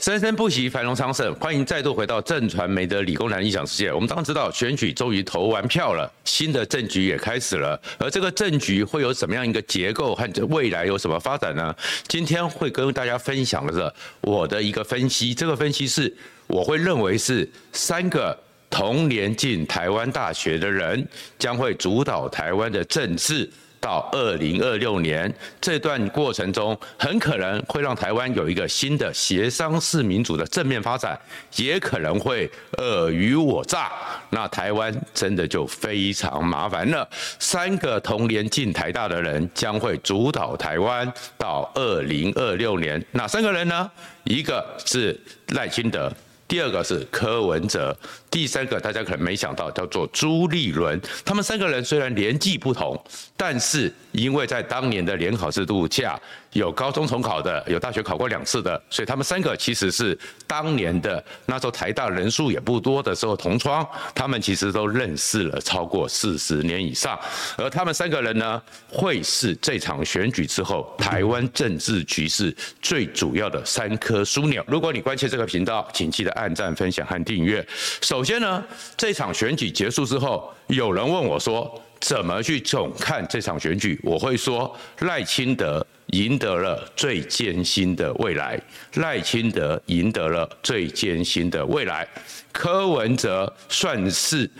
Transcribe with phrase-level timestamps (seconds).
[0.00, 1.34] 生生不息，繁荣昌盛。
[1.34, 3.92] 欢迎再度回到正传媒的理工男异想世界。
[3.92, 7.78] 我们当知道，选举终于投完票了，新的政局也开始了。
[7.98, 11.76] 而这个政局会有什么样一个结构和未来有什么发展呢？
[12.08, 13.92] 今天会跟大家分享的是
[14.22, 15.34] 我的一个分析。
[15.34, 16.10] 这个分析是
[16.46, 18.34] 我会认为是三个
[18.70, 21.06] 同年进台湾大学的人
[21.38, 23.46] 将会主导台湾的政治。
[23.80, 31.18] 到二零二六年这段过程中，很可能会让台湾有一个新的协商式民主的正面发展，
[31.56, 33.90] 也可能会尔虞我诈，
[34.30, 37.08] 那台湾真的就非常麻烦了。
[37.38, 43.90] 三个同年进台大的人将会主导台湾到二零二六年，哪三个人呢？
[44.24, 45.18] 一个是
[45.48, 46.12] 赖清德。
[46.46, 47.96] 第二个是柯文哲，
[48.30, 51.00] 第三个大家可能没想到，叫做朱立伦。
[51.24, 53.02] 他们三个人虽然年纪不同，
[53.36, 56.18] 但是因为在当年的联考制度下，
[56.52, 60.16] 有高中重考的，有大学考过两次的，所以他们三个其实是
[60.46, 67.18] 当年的那时候台大人数也不多的时候同窗，他们其实都认识了超过四十年以上。
[67.56, 74.64] 而他们三个人呢，会是这场选举之后台湾政治局势最主要的三颗枢纽。
[74.68, 77.66] 如果你关切这个频道，请记得按赞、分享和订阅。
[78.00, 78.62] 首首先呢，
[78.98, 83.98] 这场选举结束之后，有人问我说，怎么去总看这场选举？
[84.02, 85.84] 我会说，赖清德。
[86.08, 88.60] 赢得了最艰辛的未来，
[88.94, 92.06] 赖清德赢得了最艰辛的未来，
[92.52, 94.50] 柯文哲算是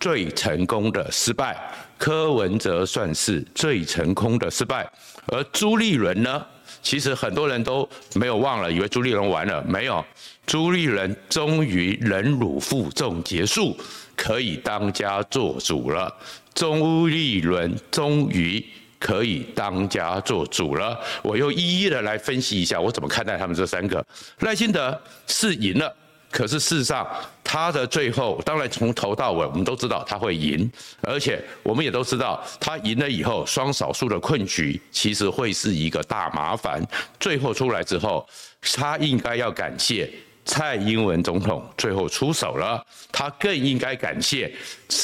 [0.00, 1.56] 最成功的失败，
[1.96, 4.86] 柯文哲算是最成功的失败，
[5.28, 6.44] 而朱立伦呢？
[6.82, 10.04] 其实很多人都没有忘了，以为朱立伦完了，没有，
[10.46, 13.76] 朱立伦终于忍辱负重结束，
[14.16, 16.14] 可以当家做主了，
[16.54, 18.64] 朱立伦终于。
[18.98, 20.98] 可以当家做主了。
[21.22, 24.04] 我又一一的来分析一下，我怎么看待他们这三个。
[24.40, 25.94] 赖清德是赢了，
[26.30, 27.06] 可是事实上
[27.44, 30.68] 他的最后，当然从头到尾我们都知道他会赢，
[31.02, 36.82] 而且我们也都知道他赢了以后，双少数的困局其实会是一个大麻烦。
[37.20, 38.26] 最后出来之后，
[38.74, 40.10] 他应该要感谢。
[40.46, 44.50] 蔡英文总统最后出手了，他更应该感谢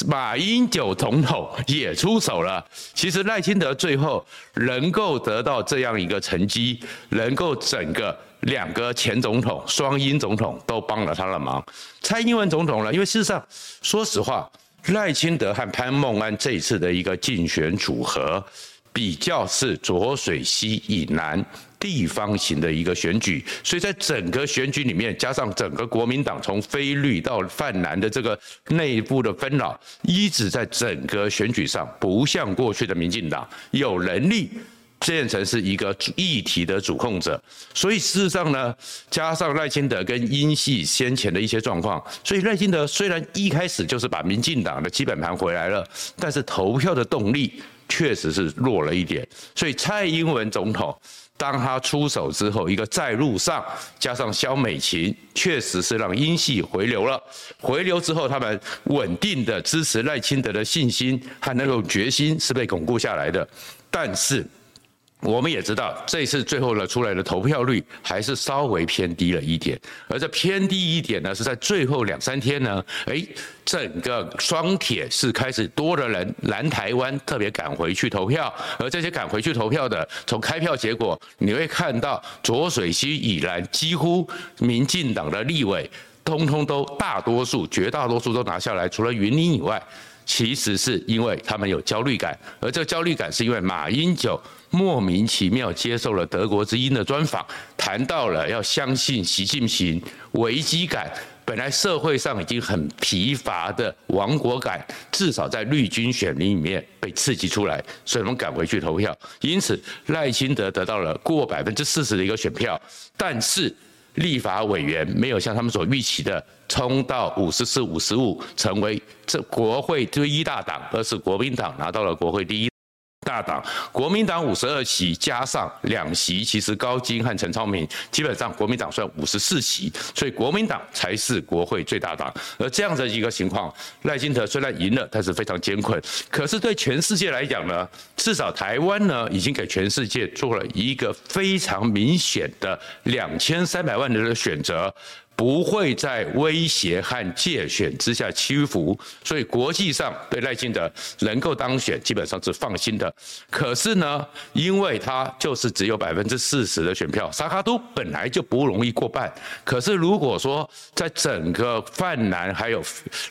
[0.07, 2.65] 马英九总统也出手了。
[2.93, 11.63] 其实赖清德最后能够得到这样一个成绩，能够整个两个前总统双英总统都帮了他的忙。
[12.01, 13.45] 蔡英文总统呢，因为事实上，
[13.81, 14.49] 说实话，
[14.87, 18.41] 赖清德和潘孟安这一次的一个竞选组合，
[18.93, 21.45] 比较是浊水溪以南。
[21.83, 28.39] 地方型的一个选举，所以在整个选举里面，加上整个国民党从非绿到泛蓝的这个
[28.69, 34.49] 内部的纷扰，一直在整个选举上不像过去的民进党有能力
[34.99, 37.37] 变成是一个议题的主控者。
[37.73, 38.73] 所以事实上呢，
[39.09, 45.85] 加上赖清德跟英系先前的一些状况，所以赖清德虽然一开始就是把民进党的基本盘回来了，
[46.17, 49.27] 但是投票的动力确实是弱了一点。
[49.53, 50.97] 所以蔡英文总统。
[51.43, 53.61] 当他出手之后，一个在路上
[53.99, 57.21] 加上萧美琴，确实是让英系回流了。
[57.59, 63.45] 回流之后，他们稳定的支持赖清德的信心和那种决心是被巩固下来的，
[63.91, 64.45] 但是。
[65.23, 73.27] 我们也知道，这次最后呢出来的投票率还是稍微偏低了一点，而这偏低一点呢，是在最后两三天呢，诶，
[73.63, 84.27] 整个双铁是开始多的人南台湾特别赶回去投票，而这些赶回去投票的，从开票结果你会看到浊水溪以南几乎
[84.59, 85.89] 民进党的立委，
[86.25, 89.81] 通通都大多数、绝大多数都拿下来，除了云林以外，
[90.25, 94.39] 其实是因为他们有焦虑感，而这个焦虑感是因为马英九。
[94.75, 97.45] 莫名其妙接受了德国之音的专访，
[97.77, 100.01] 谈到了要相信习近平，
[100.31, 101.07] 危机感，
[101.45, 109.15] 本来社会上已经很疲乏的亡国感，至少在绿军选民里面被刺激出来，所以我们赶回去投票。
[109.41, 112.81] 因此赖清德得到了过百分之四十的一个选票，
[113.15, 113.71] 但是
[114.15, 122.72] 立法委员没有像他们所预期的冲到五十四、五十五，成为这国会第一大党，而是国民党拿到了国会第一。
[123.33, 132.31] 大党国民党五十二席加上两席，其实高金和陈超明基本上国民党算五十四席，所以国民党才是国会最大党。
[132.59, 135.99] 而这样的一个情况，赖清德虽然赢了，但是非常艰困。
[136.29, 144.93] 可是对全世界来讲呢，至少台湾呢已经给全世界做了一个非常明显的两千三百万人的选择，
[145.35, 150.89] 不会在威胁和介选之下屈服，所以国际上对赖清德
[151.19, 153.11] 能够当选基本上是放心的。
[153.49, 159.33] 可是呢，因为他就是只有百分之四十的选票，沙卡都本来就不容易过半。
[159.63, 162.83] 可是如果说在整个泛蓝还有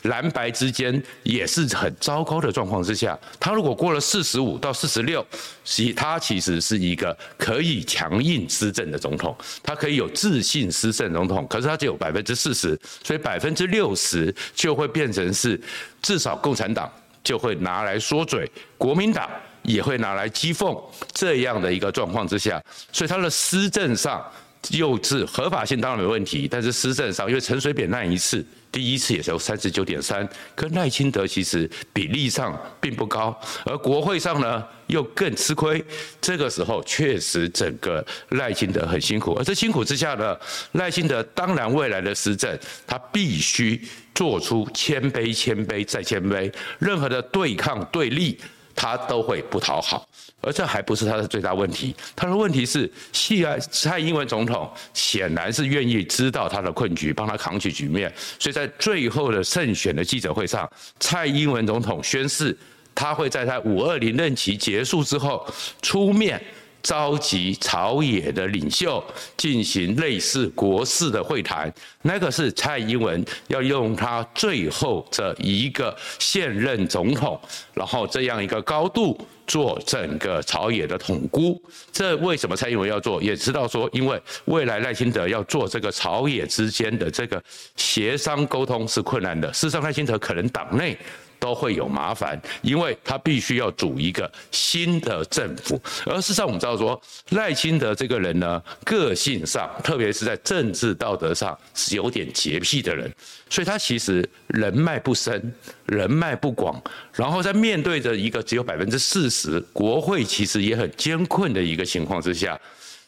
[0.03, 5.25] 蓝白之间也是很糟糕的状况之下，他如果过了四十五到四十六，
[5.63, 9.33] 其他其实是一个可以强硬施政的总统，
[9.63, 11.47] 他可以有自信施政总统。
[11.47, 11.92] 可是他只有。
[11.97, 15.59] 百分之四十，所以百分之六十就会变成是，
[16.01, 16.91] 至少共产党
[17.23, 19.29] 就会拿来说嘴，国民党
[19.61, 20.79] 也会拿来讥讽，
[21.11, 22.61] 这样的一个状况之下，
[22.91, 24.23] 所以他的施政上。
[24.69, 28.41] 幼稚合法性当然没问题，但是施政上，因为陈水扁那一次
[28.73, 35.81] 第一次也只有三十九点三，跟赖清德其实比例上并不高，而国会上呢又更吃亏。
[36.19, 40.35] 这个时候确实整个赖清德很辛苦，而这辛苦之下呢，
[40.71, 43.79] 赖清德当然未来的施政他必须
[44.15, 48.39] 做出谦卑、谦卑再谦卑，任何的对抗对立。
[48.75, 50.07] 他都会不讨好，
[50.41, 51.95] 而这还不是他的最大问题。
[52.15, 58.13] 他的问题是，现在蔡英文总统显然是愿意知道他的困局，帮他扛起局面。
[58.39, 62.57] 所以在最后的胜选的记者会上，蔡英文总统宣誓，
[62.95, 65.45] 他会在他五二零任期结束之后
[65.81, 66.41] 出面。
[66.83, 69.03] 召集朝野的领袖
[69.37, 77.39] 进行类似国事的会谈，那个是蔡英文要用他最后这一个现任总统，
[77.73, 81.59] 然后这样一个高度做整个朝野的统估。
[81.91, 83.23] 这为什么蔡英文要做？
[83.23, 87.41] 也知道说，因为未来赖清德要做这个朝野之间的这个
[87.77, 89.51] 协商沟通是困难的。
[89.53, 90.97] 事实上，赖清德可能党内。
[91.43, 95.77] 都会有麻烦，因为他必须要组一个新的政府。
[96.05, 96.99] 而事实上，我们知道说
[97.31, 103.13] 赖清德这个人呢，个性上，特别是在政治道德上是有点洁癖的人，
[103.49, 105.53] 所以他其实人脉不深，
[105.87, 106.81] 人脉不广。
[107.11, 112.57] 然后在面对着一个只有百分之四十国会其实也很艰困的一个情况之下，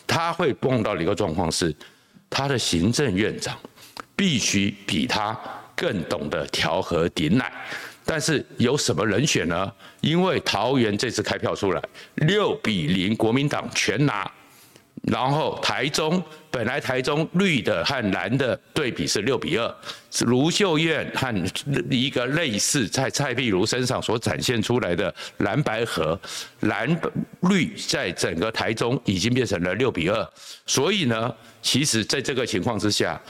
[0.06, 1.74] 他会碰到的一个状况是，
[2.30, 3.58] 他的行政院长
[4.14, 5.40] 必须比他
[5.74, 7.50] 更懂得调和顶奶。
[8.06, 9.74] 但是有什么人选呢？
[10.02, 11.82] 因为桃园这次开票出来
[12.16, 14.30] 六比零，国民党全拿。
[15.04, 19.76] 然后台中本来台中绿的和蓝的对比是六比二，
[20.22, 21.32] 卢秀燕和
[21.92, 26.20] 一个类似在蔡壁如身上所展现出来的蓝白合，
[26.62, 26.90] 蓝
[27.42, 30.28] 绿在整个台中已经变成了六比二。
[30.66, 33.22] 所以呢，其实在这个情况之下，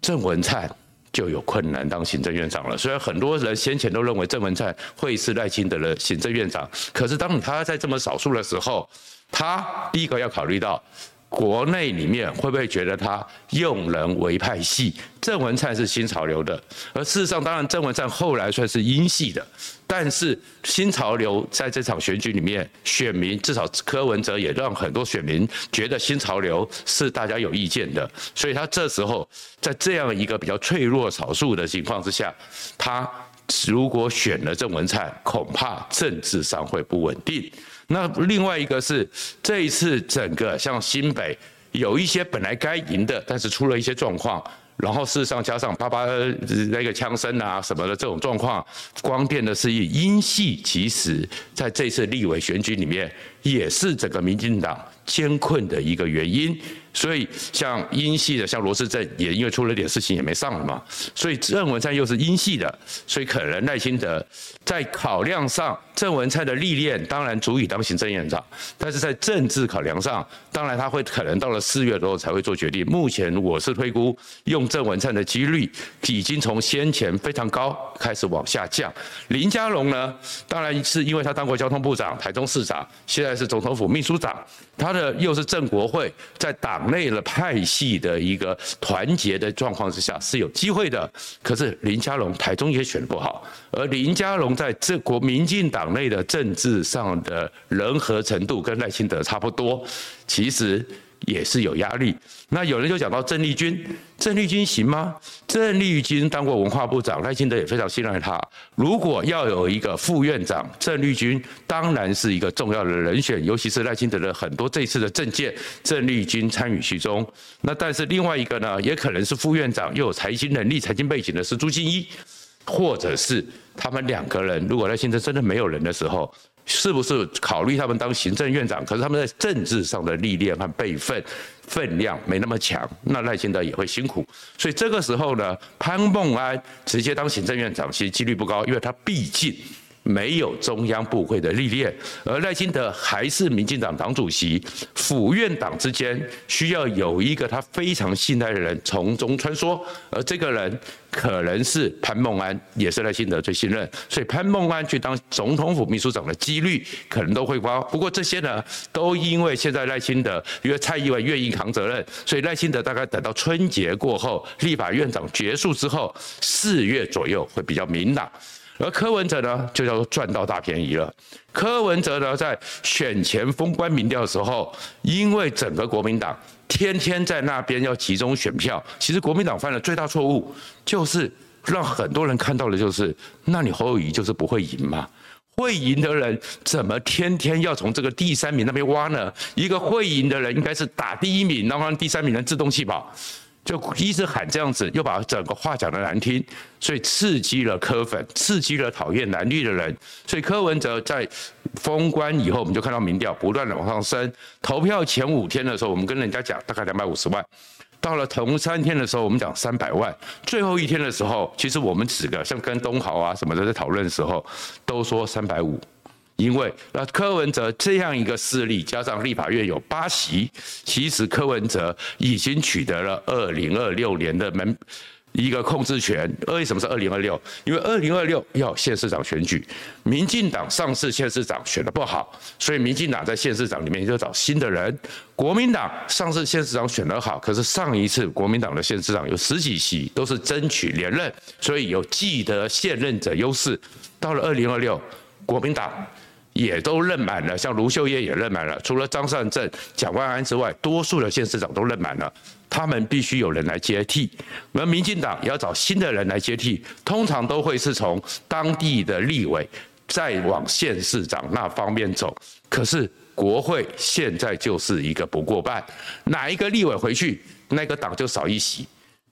[0.00, 0.70] 郑文灿。
[1.12, 2.76] 就有困难当行政院长了。
[2.76, 8.88] 虽然很多人先前都认为郑文灿会是赖清德的行政院长，可是当他在这么少数的时候，
[9.30, 10.82] 他第一个要考虑到。
[11.30, 14.92] 国内里面会不会觉得他用人为派系？
[15.20, 16.60] 郑文灿是新潮流的，
[16.92, 19.46] 而事实上，当然郑文灿后来算是英系的，
[19.86, 29.26] 但是新潮流在这场选举里面，选民至少柯文哲也让很多选民觉得新潮流是大家有意见的，所以他这时候
[29.60, 32.34] 在这样一个比较脆弱少数的情况之下，
[32.76, 33.08] 他
[33.68, 37.48] 如果选了郑文灿，恐怕政治上会不稳定。
[37.92, 39.08] 那另外一个是
[39.42, 41.36] 这一次整个像新北
[41.72, 44.42] 有一些本来该赢的，但是出了一些状况，
[44.76, 46.06] 然后事实上加上爸爸
[46.70, 48.64] 那个枪声啊什么的这种状况，
[49.02, 54.80] 光电的是英系，其实在这次立委选举里面也是整个民进党
[55.10, 56.56] 艰困的一个原因。
[56.92, 60.82] 所以像英系的，像罗仕政也因为出了点事情也没上了嘛。
[61.14, 64.24] 所以郑文灿又是英系的，所以可能赖清德
[64.64, 68.44] 在考量上，郑文灿的历练当然足以当行政院长，
[68.76, 72.84] 但是在政治考量上，当然他会可能到了四月之后才会做决定。
[72.86, 75.70] 目前我是推估用郑文灿的几率
[76.08, 78.92] 已经从先前非常高开始往下降。
[79.28, 80.12] 林佳龙呢，
[80.48, 84.36] 当然是因为他当过交通部长、台中市长，现在是总统府秘书长，
[84.76, 86.54] 他的这又是郑国会，在。
[86.60, 91.10] 党内的派系的一个团结的状况之下是有机会的，
[91.42, 99.82] 可是林佳龙台中也选不好，而林佳龙在这国民进党内的政治上的人和程度跟赖清德差不多，
[100.26, 100.84] 其实。
[101.26, 102.14] 也是有压力。
[102.48, 103.84] 那有人就讲到郑丽君，
[104.18, 105.14] 郑丽君行吗？
[105.46, 108.40] 郑丽君当过文化部长，赖清德也非常信赖他。
[108.74, 117.26] 如果要有一个副院长，郑丽君当然是一个重要的人选，尤其是赖清德的很多这次的政见，郑丽君参与其中。
[117.60, 122.06] 那但是另外一个呢，也可能是副院长，又有财经能力、财经背景的是朱新一，
[122.64, 123.44] 或者是
[123.76, 126.32] 他们两个人，如果赖清德真的没有人的时候。
[126.70, 128.84] 是不是考虑他们当行政院长？
[128.84, 131.22] 可是他们在政治上的历练和辈分
[131.66, 134.24] 分量没那么强，那赖清德也会辛苦。
[134.56, 139.54] 所以这个时候呢，潘孟安直接当行政院长，其实几率不高，因为他毕竟。
[140.10, 144.62] 没有中央部会的历练，而赖清德还是民进党党主席，
[144.94, 150.78] 府院党之间需要有一个他非常信赖的人从中穿梭，而这个人
[151.10, 157.80] 可能是潘孟安，也是赖清德最信任，所以潘孟安去当总统府秘书长的几率可能都会高。
[157.92, 158.62] 不过这些呢，
[158.92, 168.30] 都因为现在赖清德因为蔡英文愿意扛责任，所以赖清德大概等到春节过后，立法院长结束之后，四月左右会比较明朗。
[168.80, 171.12] 而柯文哲呢，就叫做赚到大便宜了。
[171.52, 181.30] 柯文哲呢，在选前封关民调的时候，因为整个国民党天天在那边要集中选票，其实国民党犯了最大错误，就是
[181.64, 185.08] 让很多人看到的就是，那你侯友谊就是不会赢嘛？
[185.56, 189.30] 会赢的人怎么天天要从这个第三名那边挖呢？
[189.54, 193.12] 一个会赢的人应该是打第一名，然后让第三名能自动弃保。
[193.64, 196.44] 就一直喊这样子，又把整个话讲得难听，
[196.80, 199.94] 所以刺激了柯粉，刺激了讨厌蓝绿的人。
[200.26, 201.28] 所以柯文哲在
[201.74, 204.32] 封关以后，我们就看到民调不断的往上升。
[204.62, 207.42] 投票前五天的时候，我们跟人家讲大概两百五十万；
[208.00, 210.10] 到了头三天的时候，我们讲三百万；
[210.42, 214.44] 最后一天的时候，其实我们几个像跟东豪啊什么的在讨论的时候，
[214.86, 215.78] 都说三百五。
[216.40, 220.50] 因为那柯文哲这样一个势力，加上立法院有八席，
[220.84, 224.74] 其实柯文哲已经取得了二零二六年的门
[225.32, 226.34] 一个控制权。
[226.46, 227.38] 为什么是二零二六？
[227.64, 229.62] 因为二零二六要县市长选举，
[230.02, 234.98] 民进党上次县市长选得不好，所以民进党在县市长里面就找新的人。
[235.36, 241.30] 国民党上次县市长选得好，可是上一次国民党的县市长有十几席都是争取连任，
[241.60, 243.78] 所以有既得现任者优势。
[244.18, 244.98] 到了二零二六，
[245.44, 245.92] 国民党。
[246.60, 252.30] 也都任满了，像卢秀燕也任满了，除了张善政、蒋万安之外，多数的县市长都任满了。
[252.68, 254.30] 他们必须有人来接替，
[254.74, 259.66] 而民进党也要找新的人来接替，通常都会是从当地的立委
[260.06, 262.36] 再往县市长那方面走。
[262.68, 265.82] 可是国会现在就是一个不过半，
[266.24, 267.40] 哪一个立委回去，
[267.70, 268.86] 那个党就少一席，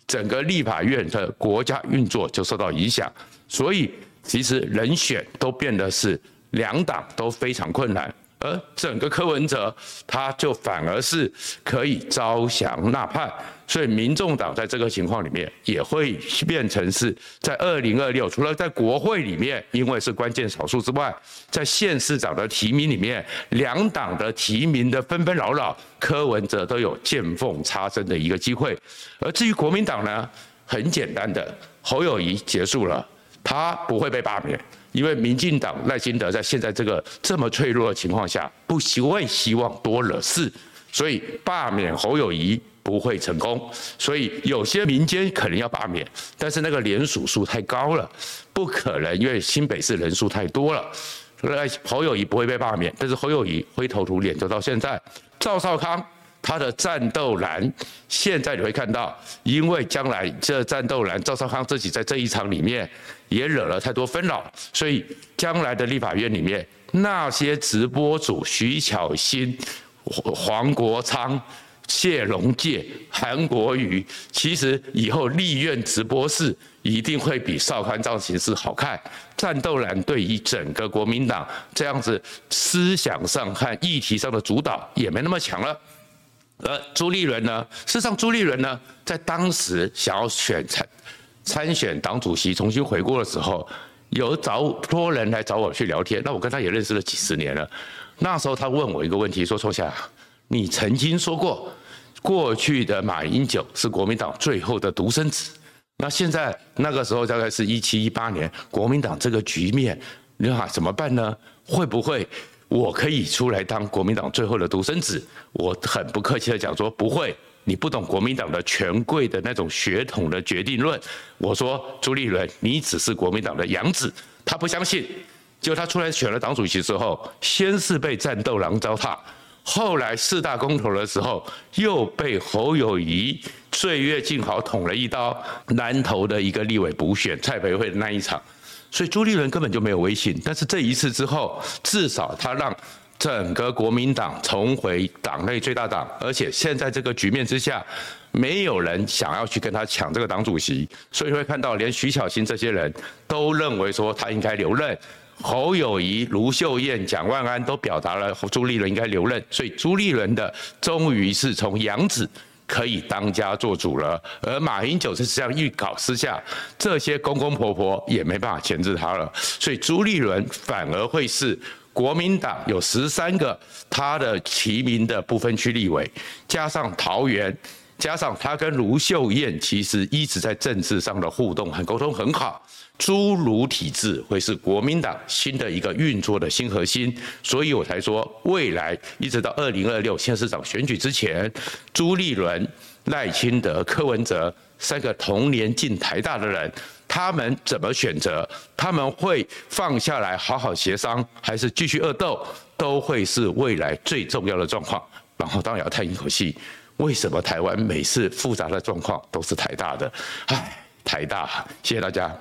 [0.06, 3.12] 整个立法院的国家运作就受到影响。
[3.47, 3.90] 所以
[4.23, 6.18] 其实人选都变得是。
[6.50, 9.74] 两党都非常困难，而整个柯文哲
[10.06, 11.30] 他就反而是
[11.62, 13.30] 可以招降纳叛，
[13.66, 21.14] 所以民众党在这个情况里面也会变成是在二零二六，除了在国会里面因为是关键少数之外，
[21.50, 28.78] 在县市长的提名里面，两党的提名的纷纷扰扰，柯文哲都有见缝插针的一个机会。
[29.18, 30.28] 而至于国民党呢，
[30.64, 33.06] 很简单的，侯友谊结束了，
[33.44, 34.58] 他不会被罢免。
[34.98, 40.52] 因为民进党赖清德在现在这个这么脆弱的情况下，不希会希望多惹事，
[40.90, 43.70] 所以罢免侯友宜不会成功。
[43.96, 46.04] 所以有些民间可能要罢免，
[46.36, 48.10] 但是那个连署数太高了，
[48.52, 50.84] 不可能，因为新北市人数太多了。
[51.42, 55.00] 赖侯友宜不会被罢免，但是侯友宜灰头土脸走到现在。
[55.38, 56.04] 赵少康
[56.48, 57.70] 他的战斗蓝，
[58.08, 62.88] 现在你会看到，因为将来这战斗蓝赵少康自己在这一场里面。
[63.28, 65.04] 也惹了太多纷扰，所以
[65.36, 69.54] 将来的立法院里面那些直播主徐巧芯、
[70.06, 71.38] 黄国昌、
[71.86, 74.02] 谢龙介、韩国瑜，
[74.32, 78.98] 其实以后立院直播室一定会比少康造型师好看。
[79.36, 85.78] 战斗蓝对于整个国民党这样子思想上和议题上的主导也没那么强了。
[86.64, 90.86] 而朱立伦呢，事实上朱立伦呢，在当时想要选参。
[91.44, 93.66] 参选党主席重新回顾的时候，
[94.10, 96.20] 有找托人来找我去聊天。
[96.22, 97.70] 那我跟他也认识了几十年了。
[98.18, 99.90] 那时候他问我一个问题，说：“创夏，
[100.48, 101.72] 你曾经说过，
[102.20, 105.52] 过去的马英九是国民党最后的独生子。
[105.96, 109.98] 那现在那个时候大概是一七一八年，国民党这个局面，
[110.36, 111.34] 你看怎么办呢？
[111.66, 112.28] 会不会
[112.68, 120.98] 我可以出来当国民党最后的独生子？”我很不客气的讲说：“不会。”你不懂国民党的权贵的那种血统的决定论。
[121.37, 124.10] 我说朱立伦，你只是国民党的养子，
[124.42, 125.06] 他不相信。
[125.60, 129.18] 结果他出来选了党主席之后，先是被战斗狼糟蹋，
[129.62, 131.44] 后来四大公投的时候
[131.75, 133.38] 又被侯友谊
[133.72, 138.42] 岁月静好捅了一刀，南投的一个立委补选蔡培慧的那一场，
[138.90, 140.40] 所以朱立伦根本就没有威信。
[140.45, 142.76] 但是这一次之后，至少他让。
[143.18, 147.85] 整个国民党重回党内最大党，而且现在这个局面之下，
[148.30, 152.95] 没有人想要去跟他抢这个党主席，所以会看到连徐巧芯这些人
[153.26, 154.97] 都认为说他应该留任。
[155.42, 162.28] 侯友宜、卢秀燕、蒋万安都表达了朱立伦应该留任，所以朱立伦的终于是从养子
[162.68, 164.22] 可以当家做主了。
[164.42, 166.40] 而马英九是这样预告私下，
[166.78, 171.58] 这些公公婆婆也没办法钳制他了，所以朱立伦反而会是
[171.92, 173.58] 国民党有十三个
[173.90, 176.08] 他的提名的不分区立委，
[176.46, 177.56] 加上桃园。
[177.98, 182.64] 加上他跟卢秀燕其实一直在政治上的互动和沟通很好，
[182.98, 191.50] 朱儒体制会是国民党新的一个运作的新核心，所以我才说未来一直到二零二六县市长选举之前，
[191.92, 192.68] 朱立伦、
[193.04, 196.70] 赖清德、柯文哲三个同年进台大的人，
[197.06, 198.46] 他们怎么选择？
[198.76, 202.44] 他们会放下来好好协商，还是继续恶斗？
[202.76, 205.02] 都会是未来最重要的状况。
[205.36, 206.56] 然后当然要叹一口气。
[206.98, 210.12] 为什么台湾每次复杂的状况都是台大的？
[210.46, 212.36] 唉，台大，谢谢大家。